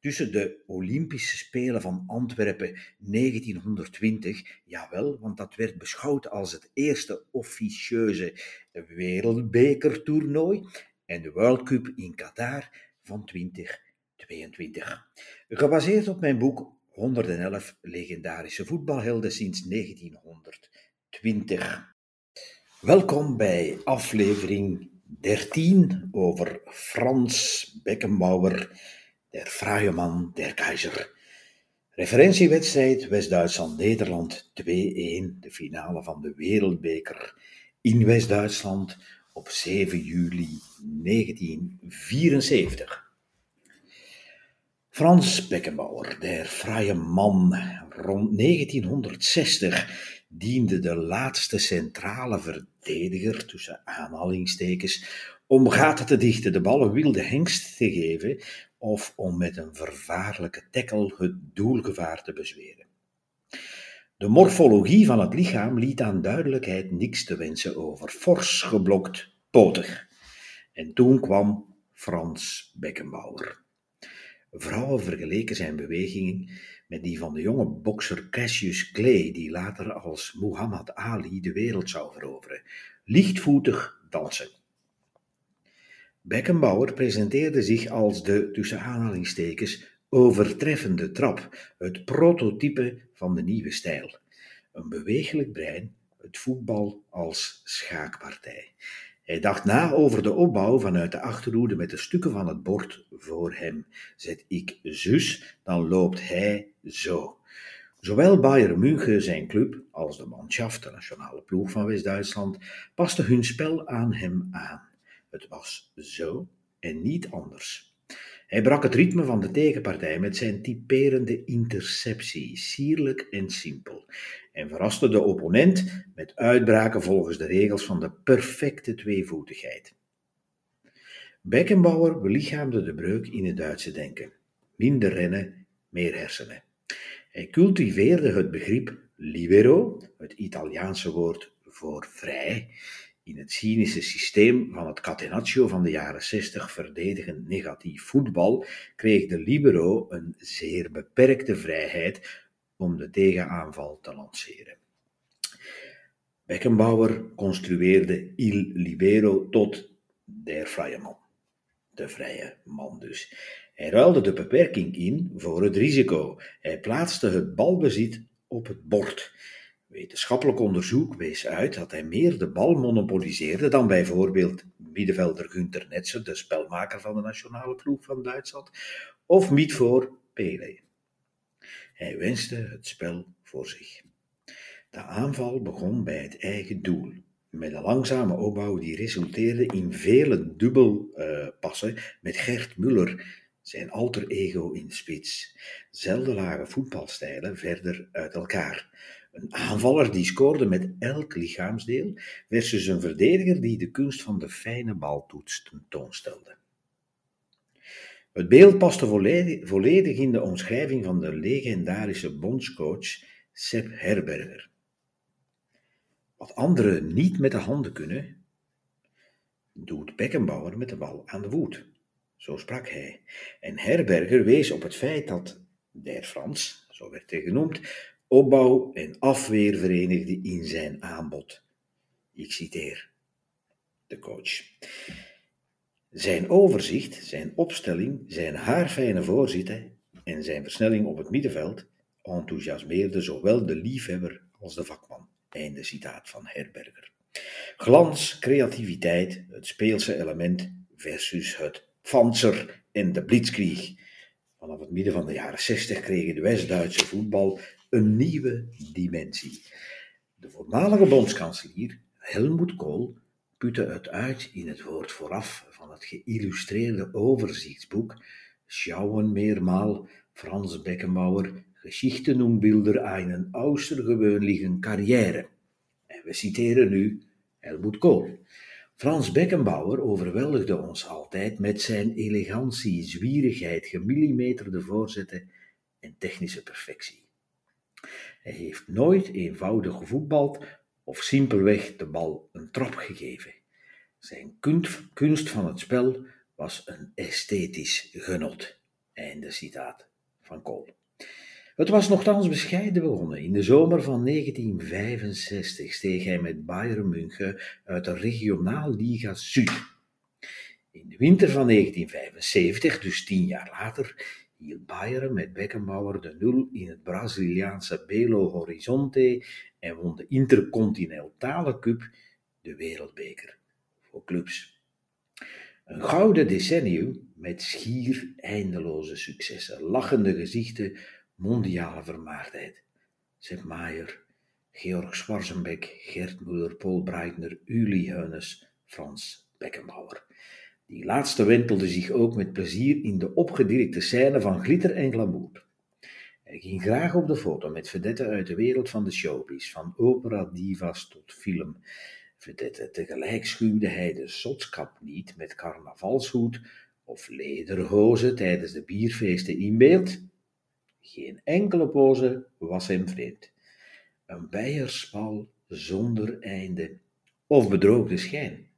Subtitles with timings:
[0.00, 7.24] tussen de Olympische Spelen van Antwerpen 1920, jawel, want dat werd beschouwd als het eerste
[7.30, 8.34] officieuze
[8.72, 10.66] wereldbekertoernooi,
[11.06, 12.70] en de World Cup in Qatar
[13.02, 15.10] van 2022.
[15.48, 21.94] Gebaseerd op mijn boek 111 legendarische voetbalhelden sinds 1920.
[22.80, 28.70] Welkom bij aflevering 13 over Frans Beckenbauer
[29.32, 31.06] der fraaie man, der keizer.
[31.96, 34.64] Referentiewedstrijd West-Duitsland-Nederland 2-1,
[35.40, 37.34] de finale van de Wereldbeker
[37.80, 38.96] in West-Duitsland
[39.32, 40.60] op 7 juli
[41.04, 43.08] 1974.
[44.90, 47.54] Frans Beckenbauer, der fraaie man,
[47.88, 55.04] rond 1960 diende de laatste centrale verdediger, tussen aanhalingstekens,
[55.46, 58.40] om gaten te dichten, de ballen wilde hengst te geven
[58.80, 62.86] of om met een vervaarlijke tackle het doelgevaar te bezweren.
[64.16, 70.08] De morfologie van het lichaam liet aan duidelijkheid niks te wensen over, fors geblokt, potig.
[70.72, 73.58] En toen kwam Frans Beckenbauer.
[74.50, 76.48] Vrouwen vergeleken zijn bewegingen
[76.88, 81.90] met die van de jonge bokser Cassius Clay, die later als Muhammad Ali de wereld
[81.90, 82.62] zou veroveren.
[83.04, 84.59] Lichtvoetig dansen.
[86.22, 94.18] Beckenbauer presenteerde zich als de, tussen aanhalingstekens, overtreffende trap, het prototype van de nieuwe stijl.
[94.72, 98.72] Een bewegelijk brein, het voetbal als schaakpartij.
[99.22, 103.06] Hij dacht na over de opbouw vanuit de achterhoede met de stukken van het bord
[103.18, 103.86] voor hem.
[104.16, 107.38] Zet ik zus, dan loopt hij zo.
[108.00, 112.58] Zowel Bayern München, zijn club, als de Mannschaft, de nationale ploeg van West-Duitsland,
[112.94, 114.88] pasten hun spel aan hem aan.
[115.30, 116.48] Het was zo
[116.78, 117.94] en niet anders.
[118.46, 124.04] Hij brak het ritme van de tegenpartij met zijn typerende interceptie, sierlijk en simpel,
[124.52, 129.94] en verraste de opponent met uitbraken volgens de regels van de perfecte tweevoetigheid.
[131.40, 134.32] Beckenbauer belichaamde de breuk in het Duitse denken.
[134.76, 136.62] Minder rennen, meer hersenen.
[137.30, 142.68] Hij cultiveerde het begrip libero, het Italiaanse woord voor vrij,
[143.30, 148.64] in het cynische systeem van het catenaccio van de jaren 60 verdedigend negatief voetbal
[148.96, 152.40] kreeg de libero een zeer beperkte vrijheid
[152.76, 154.76] om de tegenaanval te lanceren.
[156.44, 159.88] Beckenbauer construeerde il libero tot
[160.24, 161.16] der vrije man.
[161.90, 163.34] De vrije man dus.
[163.74, 166.40] Hij ruilde de beperking in voor het risico.
[166.60, 169.32] Hij plaatste het balbezit op het bord.
[169.90, 176.24] Wetenschappelijk onderzoek wees uit dat hij meer de bal monopoliseerde dan bijvoorbeeld middenvelder Günter Netzer,
[176.24, 178.70] de spelmaker van de nationale ploeg van Duitsland,
[179.26, 180.80] of Mietvoor Pele.
[181.94, 184.02] Hij wenste het spel voor zich.
[184.90, 187.12] De aanval begon bij het eigen doel,
[187.48, 194.26] met een langzame opbouw die resulteerde in vele dubbelpassen uh, met Gert Muller, zijn alter
[194.26, 195.58] ego in spits.
[195.90, 198.88] Zelden lagen voetbalstijlen verder uit elkaar.
[199.30, 202.12] Een aanvaller die scoorde met elk lichaamsdeel
[202.48, 206.56] versus een verdediger die de kunst van de fijne baltoets tentoonstelde.
[208.32, 209.06] Het beeld paste
[209.64, 213.06] volledig in de omschrijving van de legendarische bondscoach
[213.52, 214.70] Sepp Herberger.
[216.36, 218.44] Wat anderen niet met de handen kunnen,
[219.72, 221.86] doet Beckenbauer met de bal aan de voet.
[222.36, 223.20] Zo sprak hij.
[223.60, 225.60] En Herberger wees op het feit dat
[225.90, 227.80] der Frans, zo werd hij genoemd,
[228.30, 231.62] opbouw en afweer verenigde in zijn aanbod.
[232.34, 233.10] Ik citeer
[234.06, 234.62] de coach.
[236.10, 241.86] Zijn overzicht, zijn opstelling, zijn haarfijne voorzitten en zijn versnelling op het middenveld
[242.22, 245.28] enthousiasmeerde zowel de liefhebber als de vakman.
[245.48, 247.12] Einde citaat van Herberger.
[247.76, 253.94] Glans, creativiteit, het speelse element versus het panzer en de blitzkrieg.
[254.58, 259.62] Vanaf het midden van de jaren 60 kregen de West-Duitse voetbal een nieuwe dimensie.
[260.34, 263.16] De voormalige bondskanselier Helmut Kohl
[263.58, 268.24] putte het uit in het woord vooraf van het geïllustreerde overzichtsboek
[268.66, 275.48] Schauen meermaal Frans Beckenbauer Geschichten und Bilder einen außergewöhnlichen Karriere.
[276.24, 277.22] We citeren nu
[277.58, 278.38] Helmoet Kool.
[278.96, 285.50] Frans Beckenbauer overweldigde ons altijd met zijn elegantie, zwierigheid, gemillimeterde voorzetten
[286.00, 287.28] en technische perfectie.
[288.42, 290.66] Hij heeft nooit eenvoudig gevoetbald
[291.04, 293.54] of simpelweg de bal een trap gegeven.
[294.18, 294.56] Zijn
[295.12, 298.78] kunst van het spel was een esthetisch genot.
[299.12, 300.08] Einde citaat
[300.42, 300.96] van Kool.
[301.76, 303.38] Het was nogthans bescheiden begonnen.
[303.38, 309.70] In de zomer van 1965 steeg hij met Bayern München uit de Regionalliga Zuid.
[310.90, 314.24] In de winter van 1975, dus tien jaar later,
[314.60, 319.44] hield Bayern met Beckenbauer de nul in het Braziliaanse Belo Horizonte
[319.78, 322.10] en won de Intercontinentale Cup,
[322.60, 323.58] de wereldbeker,
[324.00, 324.80] voor clubs.
[325.84, 330.98] Een gouden decennium met schier eindeloze successen, lachende gezichten,
[331.34, 332.82] mondiale vermaardheid.
[333.38, 334.24] Sepp Maier,
[334.72, 340.22] Georg Schwarzenbeck, Gert Muller, Paul Breitner, Uli Heunes, Frans Beckenbauer.
[340.90, 345.64] Die laatste wentelde zich ook met plezier in de opgedirkte scène van glitter en glamour.
[346.42, 349.94] Hij ging graag op de foto met vedetten uit de wereld van de showbiz, van
[349.96, 351.76] opera divas tot film.
[352.36, 356.60] Vedetten tegelijk schuwde hij de zotskap niet met carnavalshoed
[357.04, 360.22] of lederhozen tijdens de bierfeesten in beeld.
[361.00, 363.52] Geen enkele pose was hem vreemd.
[364.26, 366.98] Een bijerspal zonder einde
[367.46, 368.69] of bedroogde schijn.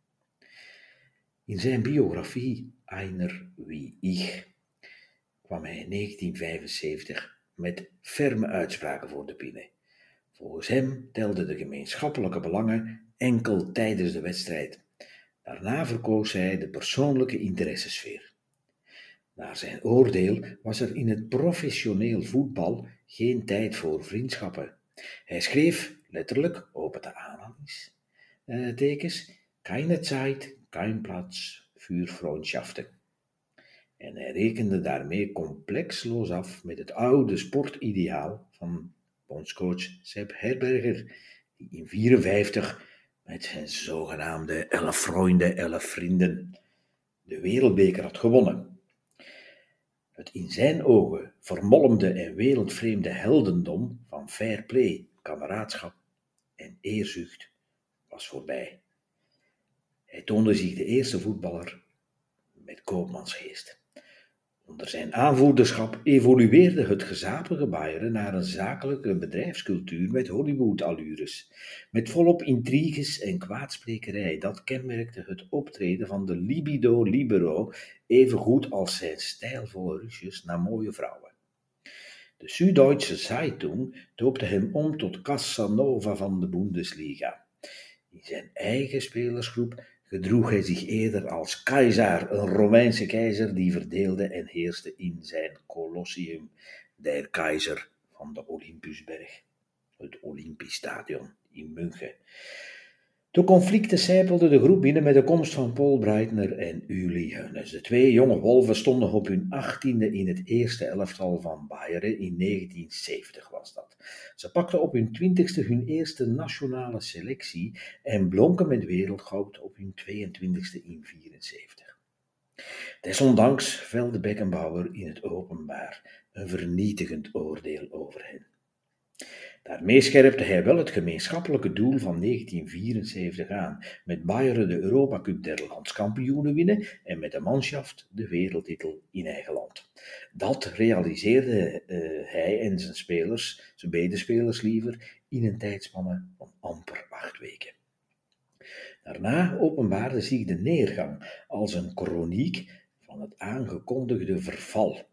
[1.45, 4.47] In zijn biografie Einer wie ich
[5.43, 9.71] kwam hij in 1975 met ferme uitspraken voor de pine.
[10.33, 14.81] Volgens hem telden de gemeenschappelijke belangen enkel tijdens de wedstrijd.
[15.43, 18.33] Daarna verkoos hij de persoonlijke interessesfeer.
[19.33, 24.77] Naar zijn oordeel was er in het professioneel voetbal geen tijd voor vriendschappen.
[25.25, 32.87] Hij schreef letterlijk, open de aanhalingstekens, keine Zeit, kein Platz für Freundschaften.
[33.97, 38.93] En hij rekende daarmee complexloos af met het oude sportideaal van
[39.27, 41.17] bondscoach Sepp Herberger,
[41.57, 42.87] die in 54
[43.23, 46.59] met zijn zogenaamde elf vrienden, elf vrienden
[47.23, 48.81] de wereldbeker had gewonnen.
[50.13, 55.95] Het in zijn ogen vermolmde en wereldvreemde heldendom van fair play, kameraadschap
[56.55, 57.51] en eerzucht
[58.09, 58.82] was voorbij.
[60.23, 61.83] Hij toonde zich de eerste voetballer
[62.53, 63.81] met koopmansgeest.
[64.65, 71.53] Onder zijn aanvoerderschap evolueerde het gezapige Bayern naar een zakelijke bedrijfscultuur met Hollywood-allures,
[71.91, 74.39] met volop intriges en kwaadsprekerij.
[74.39, 77.73] Dat kenmerkte het optreden van de libido libero
[78.07, 81.33] evengoed als zijn stijlvolle rusjes naar mooie vrouwen.
[82.37, 87.47] De Süddeutsche Zeitung doopte hem om tot Casanova van de Bundesliga.
[88.11, 94.27] In zijn eigen spelersgroep gedroeg hij zich eerder als keizer, een Romeinse keizer die verdeelde
[94.27, 96.51] en heerste in zijn Colosseum,
[96.97, 99.43] der keizer van de Olympusberg,
[99.97, 102.15] het Olympisch Stadion in München.
[103.33, 107.71] De conflicten sijpelden de groep binnen met de komst van Paul Breitner en Uli Heunes.
[107.71, 112.19] De twee jonge wolven stonden op hun achttiende in het eerste elftal van Bayern.
[112.19, 113.97] In 1970 was dat.
[114.37, 119.95] Ze pakten op hun twintigste hun eerste nationale selectie en blonken met wereldgoud op hun
[119.95, 121.99] 22e in 74.
[123.01, 128.47] Desondanks velde Beckenbauer in het openbaar een vernietigend oordeel over hen.
[129.63, 135.43] Daarmee scherpte hij wel het gemeenschappelijke doel van 1974 aan, met Bayern de Europa Cup
[135.43, 139.91] der landskampioenen winnen en met de manschaft de wereldtitel in eigen land.
[140.33, 141.99] Dat realiseerde uh,
[142.33, 147.73] hij en zijn spelers, zijn medespelers liever, in een tijdspanne van amper acht weken.
[149.03, 155.09] Daarna openbaarde zich de neergang als een chroniek van het aangekondigde verval.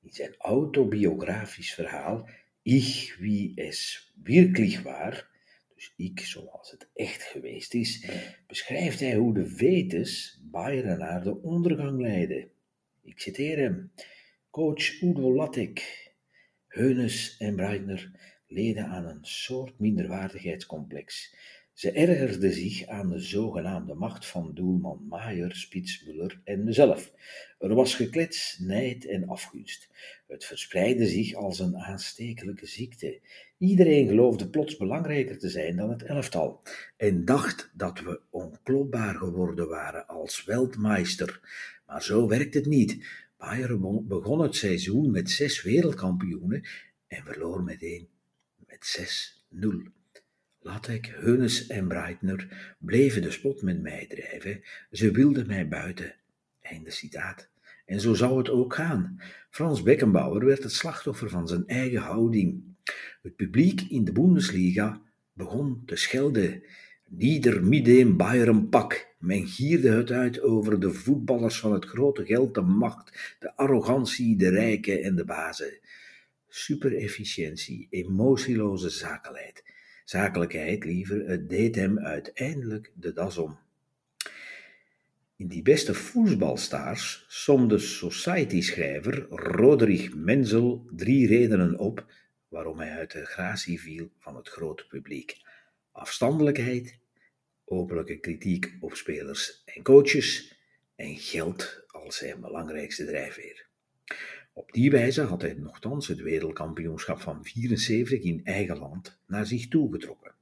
[0.00, 2.28] In zijn autobiografisch verhaal
[2.62, 5.26] ich wie es wirklich war,
[5.74, 8.06] dus ik zoals het echt geweest is,
[8.46, 12.50] beschrijft hij hoe de Vetes Bayern naar de ondergang leidden.
[13.02, 13.92] Ik citeer hem.
[14.50, 16.10] Coach Udo Lattek,
[16.66, 18.10] Heunes en Breitner
[18.46, 21.36] leden aan een soort minderwaardigheidscomplex.
[21.72, 27.12] Ze ergerde zich aan de zogenaamde macht van doelman Maier, Spitsmuller en mezelf.
[27.58, 29.88] Er was geklets, nijd en afgunst.
[30.26, 33.20] Het verspreidde zich als een aanstekelijke ziekte.
[33.58, 36.62] Iedereen geloofde plots belangrijker te zijn dan het elftal
[36.96, 41.40] en dacht dat we onklopbaar geworden waren als Weltmeister.
[41.86, 43.06] Maar zo werkt het niet.
[43.36, 46.62] Bayern begon het seizoen met zes wereldkampioenen
[47.06, 48.08] en verloor meteen
[48.66, 50.01] met 6-0.
[50.62, 54.62] Latek, Heunes en Breitner bleven de spot met mij drijven.
[54.90, 56.14] Ze wilden mij buiten.
[56.60, 57.48] Einde citaat.
[57.86, 59.20] En zo zou het ook gaan.
[59.50, 62.62] Frans Beckenbauer werd het slachtoffer van zijn eigen houding.
[63.22, 65.00] Het publiek in de Bundesliga
[65.32, 66.62] begon te schelden.
[67.08, 69.10] Nieder midden Bayern pak.
[69.18, 74.36] Men gierde het uit over de voetballers van het grote geld, de macht, de arrogantie,
[74.36, 75.78] de rijken en de bazen.
[76.48, 79.62] Superefficiëntie, emotieloze zakelijkheid.
[80.04, 83.58] Zakelijkheid liever, het deed hem uiteindelijk de das om.
[85.36, 92.06] In die beste voetbalstars somde Society-schrijver Roderich Menzel drie redenen op
[92.48, 95.36] waarom hij uit de gratie viel van het grote publiek.
[95.92, 96.98] Afstandelijkheid,
[97.64, 100.58] openlijke kritiek op spelers en coaches
[100.96, 103.66] en geld als zijn belangrijkste drijfveer.
[104.52, 109.68] Op die wijze had hij nogthans het wereldkampioenschap van 74 in eigen land naar zich
[109.68, 110.34] toegetrokken.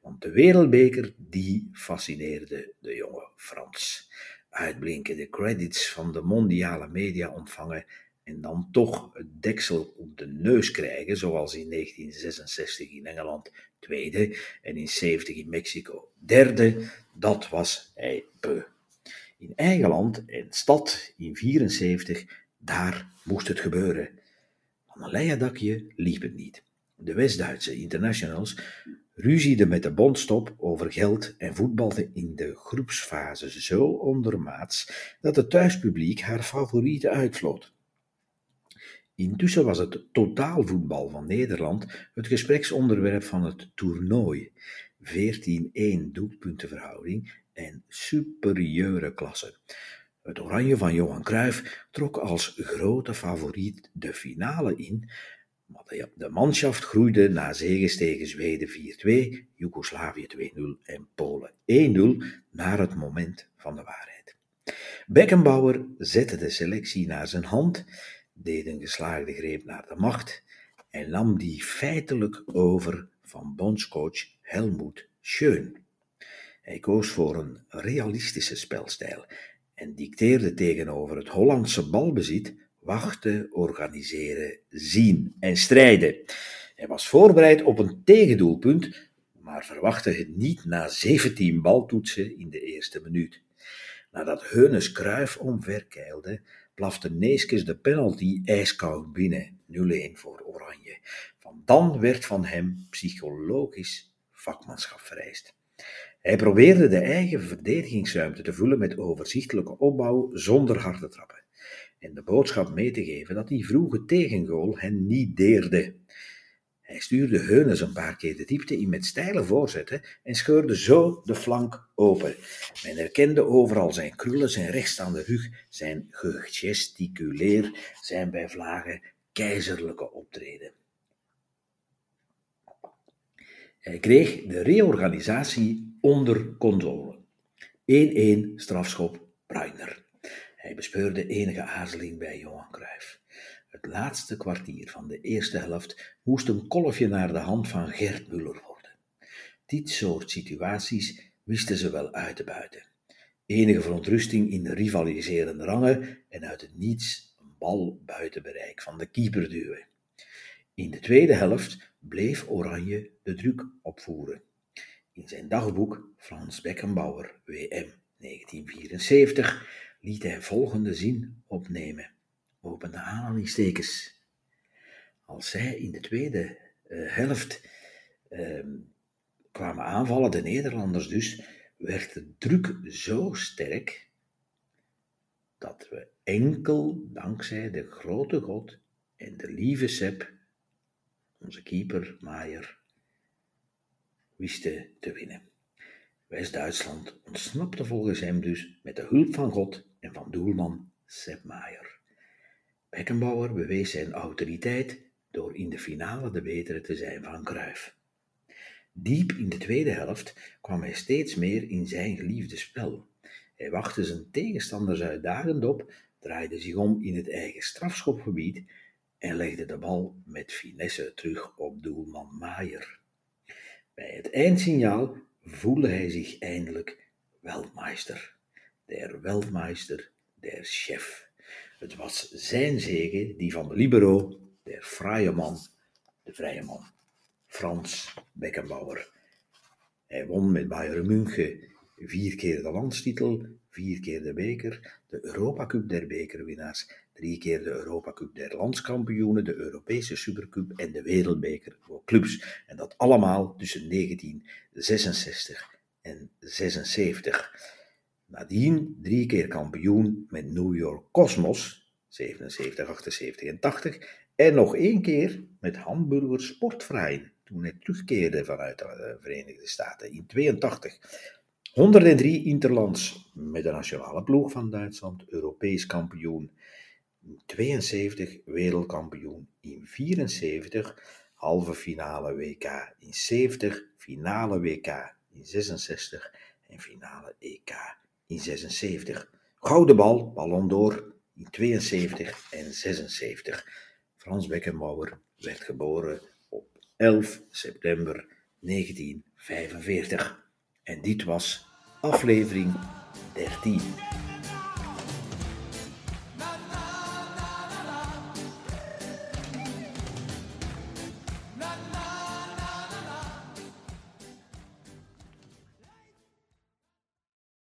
[0.00, 4.10] Want de wereldbeker, die fascineerde de jonge Frans.
[4.50, 7.84] Uitblinkende credits van de mondiale media ontvangen
[8.24, 14.36] en dan toch het deksel op de neus krijgen, zoals in 1966 in Engeland tweede
[14.62, 18.62] en in 70 in Mexico derde, dat was hij beu.
[19.38, 22.24] In eigen land en stad in 74,
[22.58, 24.08] daar moest het gebeuren.
[24.86, 25.10] Van een
[25.96, 26.62] liep het niet.
[26.94, 28.58] De West-Duitse internationals
[29.14, 35.50] ruzieden met de bondstop over geld en voetbalden in de groepsfase zo ondermaats dat het
[35.50, 37.72] thuispubliek haar favorieten uitvloot.
[39.14, 44.52] Intussen was het totaalvoetbal van Nederland het gespreksonderwerp van het toernooi.
[45.02, 49.58] 14-1 doelpuntenverhouding en superieure klasse.
[50.22, 55.10] Het oranje van Johan Cruijff trok als grote favoriet de finale in,
[55.66, 60.42] maar de manschaft groeide na zegens tegen Zweden 4-2, Joegoslavië 2-0
[60.82, 61.54] en Polen 1-0
[62.50, 64.36] naar het moment van de waarheid.
[65.06, 67.84] Beckenbauer zette de selectie naar zijn hand
[68.32, 70.42] deed een geslaagde greep naar de macht
[70.90, 75.76] en nam die feitelijk over van bondscoach Helmoet Schön.
[76.62, 79.26] Hij koos voor een realistische spelstijl
[79.80, 86.16] en dicteerde tegenover het Hollandse balbezit wachten, organiseren, zien en strijden.
[86.74, 92.60] Hij was voorbereid op een tegendoelpunt, maar verwachtte het niet na 17 baltoetsen in de
[92.60, 93.42] eerste minuut.
[94.12, 96.40] Nadat Heunes Kruif omverkeilde,
[96.74, 100.98] plafte Neeskens de penalty ijskoud binnen, 0-1 voor Oranje.
[101.38, 105.54] Van dan werd van hem psychologisch vakmanschap vereist.
[106.20, 111.42] Hij probeerde de eigen verdedigingsruimte te vullen met overzichtelijke opbouw zonder harde trappen.
[111.98, 115.94] En de boodschap mee te geven dat die vroege tegengoal hen niet deerde.
[116.80, 121.22] Hij stuurde Heunes een paar keer de diepte in met steile voorzetten en scheurde zo
[121.24, 122.34] de flank open.
[122.84, 126.06] Men herkende overal zijn krullen, zijn rechtstaande rug, zijn
[126.40, 130.72] gesticuleer, zijn bij vlagen keizerlijke optreden.
[133.78, 137.18] Hij kreeg de reorganisatie onder controle.
[137.84, 140.04] 1-1 strafschop Bruiner.
[140.56, 143.20] Hij bespeurde enige aarzeling bij Johan Cruijff.
[143.68, 148.28] Het laatste kwartier van de eerste helft moest een kolfje naar de hand van Gert
[148.28, 148.90] Muller worden.
[149.66, 152.82] Dit soort situaties wisten ze wel uit te buiten.
[153.46, 158.98] Enige verontrusting in de rivaliserende rangen en uit het niets een bal buiten bereik van
[158.98, 159.86] de keeper duwen.
[160.74, 164.42] In de tweede helft bleef Oranje de druk opvoeren.
[165.12, 169.68] In zijn dagboek Frans Beckenbauer, WM 1974,
[170.00, 172.10] liet hij volgende zin opnemen
[172.60, 174.20] opende aanhalingstekens.
[175.24, 177.68] Als zij in de tweede uh, helft
[178.30, 178.66] uh,
[179.50, 181.42] kwamen aanvallen, de Nederlanders dus,
[181.76, 184.08] werd de druk zo sterk
[185.58, 188.78] dat we enkel dankzij de grote God
[189.16, 190.32] en de lieve Sep,
[191.38, 192.79] onze keeper Maier,
[194.40, 195.42] wisten te winnen.
[196.26, 201.98] West-Duitsland ontsnapte volgens hem dus met de hulp van God en van doelman Sepp Maier.
[202.88, 207.96] Beckenbauer bewees zijn autoriteit door in de finale de betere te zijn van Cruijff.
[208.92, 213.08] Diep in de tweede helft kwam hij steeds meer in zijn geliefde spel.
[213.56, 218.62] Hij wachtte zijn tegenstanders uitdagend op, draaide zich om in het eigen strafschopgebied
[219.18, 222.99] en legde de bal met finesse terug op doelman Maier.
[224.00, 226.98] Bij het eindsignaal voelde hij zich eindelijk
[227.40, 228.34] Weltmeister,
[228.84, 231.28] der Weltmeister, der Chef.
[231.78, 235.58] Het was zijn zegen, die van de libero, der vrije man,
[236.22, 236.84] de vrije man,
[237.46, 239.10] Frans Beckenbauer.
[240.06, 241.60] Hij won met Bayern München
[241.96, 246.90] vier keer de landstitel, vier keer de beker, de Europacup der bekerwinnaars,
[247.20, 252.62] drie keer de Europacup der landskampioenen, de Europese Supercup en de Wereldbeker voor clubs.
[252.66, 257.54] En dat allemaal tussen 1966 en 76.
[258.26, 263.98] Nadien drie keer kampioen met New York Cosmos, 77, 78 en 80.
[264.34, 270.26] En nog één keer met Hamburger Sportverein, toen hij terugkeerde vanuit de Verenigde Staten in
[270.26, 270.98] 82.
[271.72, 276.50] 103 interlands met de nationale ploeg van Duitsland, Europees kampioen
[277.46, 280.94] 72, wereldkampioen in 74,
[281.34, 286.32] halve finale WK in 70, finale WK in 66
[286.68, 289.30] en finale EK in 76.
[289.60, 293.66] Gouden bal, Ballon d'Or in 72 en 76.
[294.16, 298.26] Frans Beckenbauer werd geboren op 11 september
[298.60, 300.48] 1945.
[300.82, 301.66] En dit was
[302.00, 302.74] aflevering
[303.34, 304.09] 13.